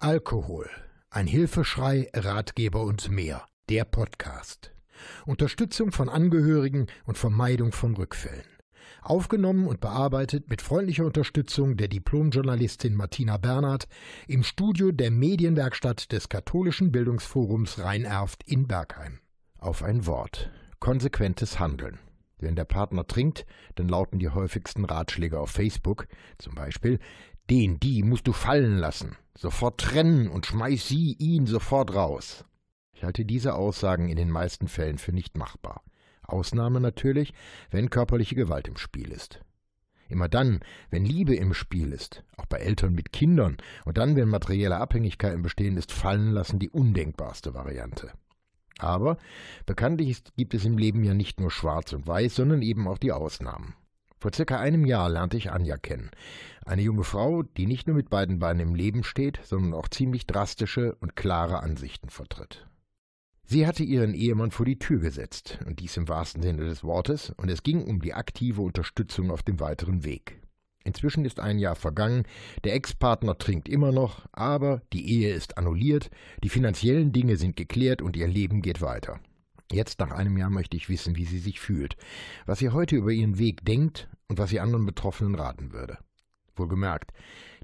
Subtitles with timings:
[0.00, 0.70] Alkohol.
[1.10, 3.48] Ein Hilfeschrei, Ratgeber und mehr.
[3.68, 4.72] Der Podcast.
[5.26, 8.46] Unterstützung von Angehörigen und Vermeidung von Rückfällen.
[9.02, 13.88] Aufgenommen und bearbeitet mit freundlicher Unterstützung der Diplomjournalistin Martina Bernhard
[14.28, 19.18] im Studio der Medienwerkstatt des Katholischen Bildungsforums Rhein-Erft in Bergheim.
[19.58, 20.48] Auf ein Wort.
[20.78, 21.98] Konsequentes Handeln.
[22.38, 26.06] Wenn der Partner trinkt, dann lauten die häufigsten Ratschläge auf Facebook,
[26.38, 27.00] zum Beispiel,
[27.50, 29.16] den, die musst du fallen lassen.
[29.36, 32.44] Sofort trennen und schmeiß sie, ihn sofort raus.
[32.92, 35.82] Ich halte diese Aussagen in den meisten Fällen für nicht machbar.
[36.22, 37.32] Ausnahme natürlich,
[37.70, 39.40] wenn körperliche Gewalt im Spiel ist.
[40.08, 44.28] Immer dann, wenn Liebe im Spiel ist, auch bei Eltern mit Kindern, und dann, wenn
[44.28, 48.12] materielle Abhängigkeiten bestehen, ist fallen lassen die undenkbarste Variante.
[48.78, 49.18] Aber
[49.66, 53.12] bekanntlich gibt es im Leben ja nicht nur schwarz und weiß, sondern eben auch die
[53.12, 53.74] Ausnahmen.
[54.18, 56.10] Vor circa einem Jahr lernte ich Anja kennen.
[56.66, 60.26] Eine junge Frau, die nicht nur mit beiden Beinen im Leben steht, sondern auch ziemlich
[60.26, 62.66] drastische und klare Ansichten vertritt.
[63.44, 67.32] Sie hatte ihren Ehemann vor die Tür gesetzt, und dies im wahrsten Sinne des Wortes,
[67.38, 70.42] und es ging um die aktive Unterstützung auf dem weiteren Weg.
[70.84, 72.24] Inzwischen ist ein Jahr vergangen,
[72.64, 76.10] der Ex-Partner trinkt immer noch, aber die Ehe ist annulliert,
[76.42, 79.20] die finanziellen Dinge sind geklärt und ihr Leben geht weiter.
[79.70, 81.96] Jetzt nach einem Jahr möchte ich wissen, wie sie sich fühlt,
[82.46, 85.98] was sie heute über ihren Weg denkt und was sie anderen Betroffenen raten würde.
[86.56, 87.12] Wohlgemerkt,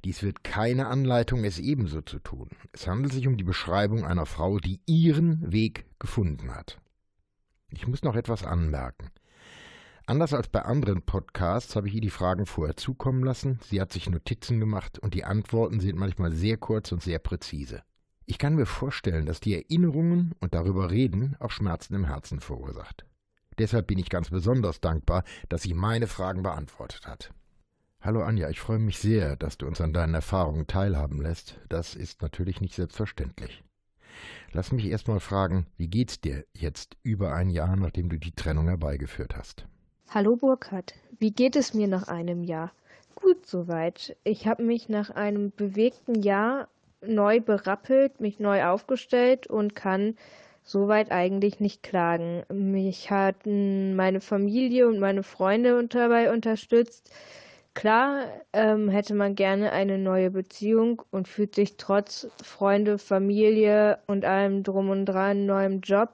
[0.05, 2.51] dies wird keine Anleitung, es ebenso zu tun.
[2.73, 6.79] Es handelt sich um die Beschreibung einer Frau, die ihren Weg gefunden hat.
[7.71, 9.11] Ich muss noch etwas anmerken.
[10.07, 13.91] Anders als bei anderen Podcasts habe ich ihr die Fragen vorher zukommen lassen, sie hat
[13.93, 17.83] sich Notizen gemacht und die Antworten sind manchmal sehr kurz und sehr präzise.
[18.27, 23.07] Ich kann mir vorstellen, dass die Erinnerungen und darüber reden auch Schmerzen im Herzen verursacht.
[23.59, 27.33] Deshalb bin ich ganz besonders dankbar, dass sie meine Fragen beantwortet hat.
[28.01, 31.59] Hallo Anja, ich freue mich sehr, dass du uns an deinen Erfahrungen teilhaben lässt.
[31.69, 33.65] Das ist natürlich nicht selbstverständlich.
[34.53, 38.69] Lass mich erstmal fragen, wie geht's dir jetzt über ein Jahr, nachdem du die Trennung
[38.69, 39.67] herbeigeführt hast?
[40.11, 42.73] Hallo Burkhard, wie geht es mir nach einem Jahr?
[43.15, 44.17] Gut soweit.
[44.23, 46.69] Ich habe mich nach einem bewegten Jahr
[47.01, 50.17] neu berappelt, mich neu aufgestellt und kann
[50.65, 52.43] soweit eigentlich nicht klagen.
[52.53, 57.15] Mich hatten meine Familie und meine Freunde dabei unterstützt.
[57.75, 64.25] Klar ähm, hätte man gerne eine neue Beziehung und fühlt sich trotz Freunde, Familie und
[64.25, 66.11] allem drum und dran neuem Job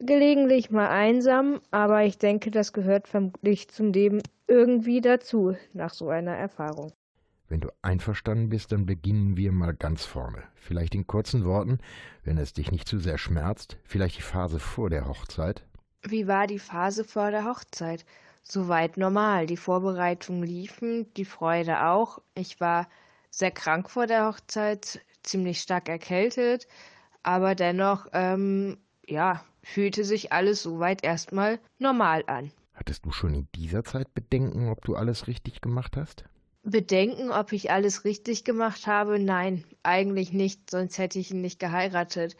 [0.00, 6.08] gelegentlich mal einsam, aber ich denke, das gehört vermutlich zum Leben irgendwie dazu nach so
[6.08, 6.92] einer Erfahrung.
[7.48, 10.42] Wenn du einverstanden bist, dann beginnen wir mal ganz vorne.
[10.54, 11.78] Vielleicht in kurzen Worten,
[12.24, 15.64] wenn es dich nicht zu sehr schmerzt, vielleicht die Phase vor der Hochzeit.
[16.02, 18.04] Wie war die Phase vor der Hochzeit?
[18.42, 19.46] Soweit normal.
[19.46, 22.20] Die Vorbereitungen liefen, die Freude auch.
[22.34, 22.88] Ich war
[23.30, 26.68] sehr krank vor der Hochzeit, ziemlich stark erkältet,
[27.22, 28.76] aber dennoch, ähm,
[29.06, 32.52] ja, fühlte sich alles soweit erstmal normal an.
[32.74, 36.24] Hattest du schon in dieser Zeit Bedenken, ob du alles richtig gemacht hast?
[36.64, 39.18] Bedenken, ob ich alles richtig gemacht habe?
[39.18, 42.36] Nein, eigentlich nicht, sonst hätte ich ihn nicht geheiratet.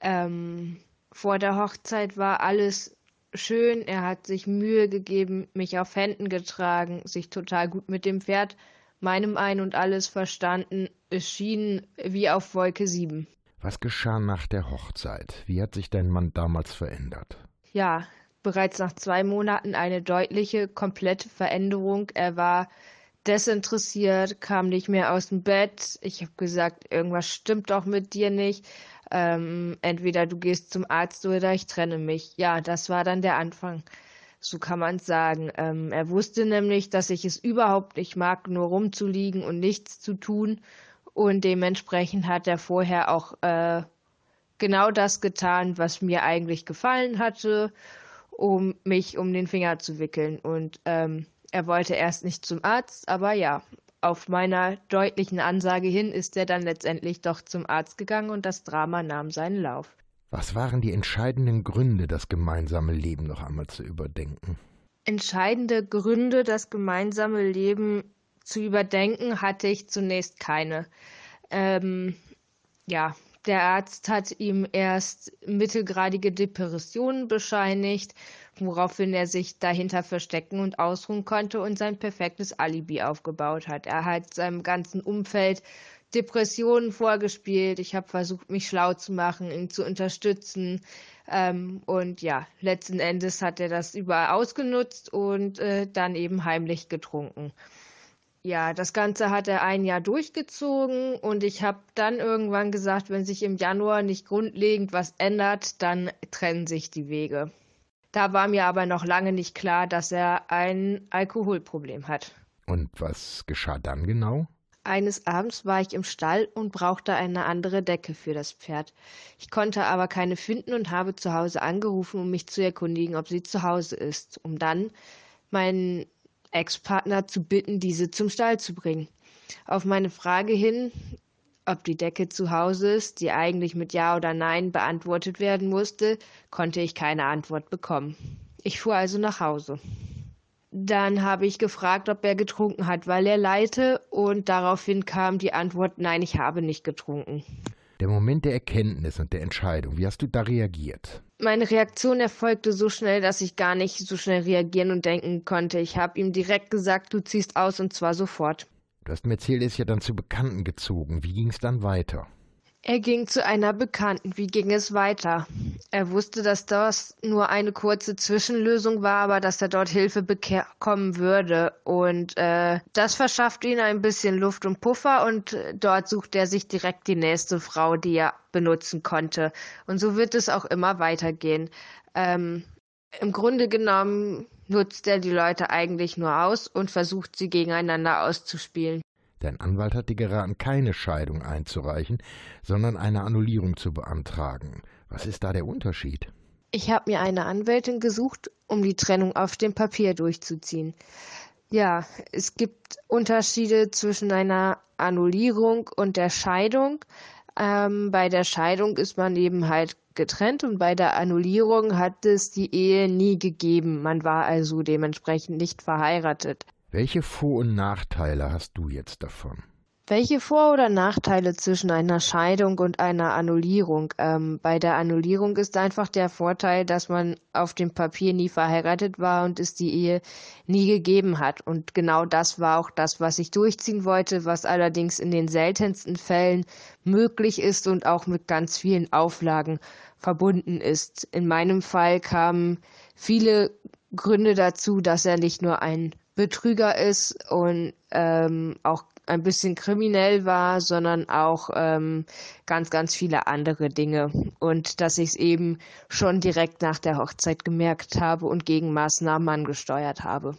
[0.00, 0.76] Ähm,
[1.12, 2.96] vor der Hochzeit war alles
[3.34, 8.20] schön, er hat sich Mühe gegeben, mich auf Händen getragen, sich total gut mit dem
[8.20, 8.56] Pferd,
[9.00, 10.88] meinem Ein und alles verstanden.
[11.10, 13.26] Es schien wie auf Wolke sieben.
[13.60, 15.42] Was geschah nach der Hochzeit?
[15.46, 17.36] Wie hat sich dein Mann damals verändert?
[17.72, 18.06] Ja,
[18.42, 22.10] bereits nach zwei Monaten eine deutliche, komplette Veränderung.
[22.14, 22.68] Er war
[23.26, 25.98] desinteressiert, kam nicht mehr aus dem Bett.
[26.02, 28.66] Ich habe gesagt, irgendwas stimmt doch mit dir nicht.
[29.10, 32.34] Ähm, entweder du gehst zum Arzt oder ich trenne mich.
[32.36, 33.82] Ja, das war dann der Anfang.
[34.40, 35.50] So kann man sagen.
[35.56, 40.14] Ähm, er wusste nämlich, dass ich es überhaupt nicht mag, nur rumzuliegen und nichts zu
[40.14, 40.60] tun.
[41.14, 43.82] Und dementsprechend hat er vorher auch äh,
[44.58, 47.72] genau das getan, was mir eigentlich gefallen hatte,
[48.30, 50.38] um mich um den Finger zu wickeln.
[50.38, 53.62] Und ähm, er wollte erst nicht zum Arzt, aber ja,
[54.00, 58.62] auf meiner deutlichen Ansage hin ist er dann letztendlich doch zum Arzt gegangen und das
[58.62, 59.96] Drama nahm seinen Lauf.
[60.30, 64.58] Was waren die entscheidenden Gründe, das gemeinsame Leben noch einmal zu überdenken?
[65.04, 68.04] Entscheidende Gründe, das gemeinsame Leben
[68.44, 70.86] zu überdenken, hatte ich zunächst keine.
[71.50, 72.16] Ähm,
[72.86, 73.14] ja,
[73.46, 78.14] der Arzt hat ihm erst mittelgradige Depressionen bescheinigt,
[78.60, 83.86] woraufhin er sich dahinter verstecken und ausruhen konnte und sein perfektes Alibi aufgebaut hat.
[83.86, 85.62] Er hat seinem ganzen Umfeld
[86.14, 87.78] Depressionen vorgespielt.
[87.78, 90.80] Ich habe versucht, mich schlau zu machen, ihn zu unterstützen.
[91.28, 96.88] Ähm, und ja, letzten Endes hat er das überall ausgenutzt und äh, dann eben heimlich
[96.88, 97.52] getrunken.
[98.42, 103.24] Ja, das Ganze hat er ein Jahr durchgezogen und ich habe dann irgendwann gesagt, wenn
[103.24, 107.50] sich im Januar nicht grundlegend was ändert, dann trennen sich die Wege.
[108.12, 112.32] Da war mir aber noch lange nicht klar, dass er ein Alkoholproblem hat.
[112.66, 114.46] Und was geschah dann genau?
[114.84, 118.94] Eines Abends war ich im Stall und brauchte eine andere Decke für das Pferd.
[119.38, 123.26] Ich konnte aber keine finden und habe zu Hause angerufen, um mich zu erkundigen, ob
[123.26, 124.90] sie zu Hause ist, um dann
[125.50, 126.06] meinen
[126.52, 129.08] Ex-Partner zu bitten, diese zum Stall zu bringen.
[129.66, 130.92] Auf meine Frage hin,
[131.66, 136.18] ob die Decke zu Hause ist, die eigentlich mit Ja oder Nein beantwortet werden musste,
[136.50, 138.16] konnte ich keine Antwort bekommen.
[138.62, 139.78] Ich fuhr also nach Hause.
[140.70, 145.52] Dann habe ich gefragt, ob er getrunken hat, weil er leite, und daraufhin kam die
[145.52, 147.42] Antwort Nein, ich habe nicht getrunken.
[148.00, 151.22] Der Moment der Erkenntnis und der Entscheidung, wie hast du da reagiert?
[151.38, 155.78] Meine Reaktion erfolgte so schnell, dass ich gar nicht so schnell reagieren und denken konnte.
[155.78, 158.66] Ich habe ihm direkt gesagt, du ziehst aus und zwar sofort.
[159.06, 161.22] Du hast ist ja dann zu Bekannten gezogen.
[161.22, 162.26] Wie ging es dann weiter?
[162.82, 164.36] Er ging zu einer Bekannten.
[164.36, 165.46] Wie ging es weiter?
[165.92, 171.18] Er wusste, dass das nur eine kurze Zwischenlösung war, aber dass er dort Hilfe bekommen
[171.18, 171.72] würde.
[171.84, 176.66] Und äh, das verschaffte ihm ein bisschen Luft und Puffer und dort suchte er sich
[176.66, 179.52] direkt die nächste Frau, die er benutzen konnte.
[179.86, 181.70] Und so wird es auch immer weitergehen.
[182.16, 182.64] Ähm,
[183.20, 189.02] Im Grunde genommen nutzt er die Leute eigentlich nur aus und versucht sie gegeneinander auszuspielen.
[189.40, 192.18] Dein Anwalt hat dir geraten, keine Scheidung einzureichen,
[192.62, 194.82] sondern eine Annullierung zu beantragen.
[195.08, 196.32] Was ist da der Unterschied?
[196.72, 200.94] Ich habe mir eine Anwältin gesucht, um die Trennung auf dem Papier durchzuziehen.
[201.70, 207.04] Ja, es gibt Unterschiede zwischen einer Annullierung und der Scheidung.
[207.58, 212.50] Ähm, bei der Scheidung ist man eben halt getrennt und bei der Annullierung hat es
[212.50, 214.02] die Ehe nie gegeben.
[214.02, 216.66] Man war also dementsprechend nicht verheiratet.
[216.90, 219.62] Welche Vor- und Nachteile hast du jetzt davon?
[220.08, 224.14] Welche Vor- oder Nachteile zwischen einer Scheidung und einer Annullierung?
[224.18, 229.18] Ähm, bei der Annullierung ist einfach der Vorteil, dass man auf dem Papier nie verheiratet
[229.18, 230.22] war und es die Ehe
[230.68, 231.60] nie gegeben hat.
[231.60, 236.14] Und genau das war auch das, was ich durchziehen wollte, was allerdings in den seltensten
[236.14, 236.66] Fällen
[237.02, 239.80] möglich ist und auch mit ganz vielen Auflagen
[240.18, 241.24] verbunden ist.
[241.32, 242.78] In meinem Fall kamen
[243.16, 243.72] viele
[244.14, 250.44] Gründe dazu, dass er nicht nur ein Betrüger ist und ähm, auch ein bisschen kriminell
[250.44, 252.24] war, sondern auch ähm,
[252.64, 254.30] ganz, ganz viele andere Dinge.
[254.60, 255.78] Und dass ich es eben
[256.08, 260.56] schon direkt nach der Hochzeit gemerkt habe und gegen Maßnahmen angesteuert habe.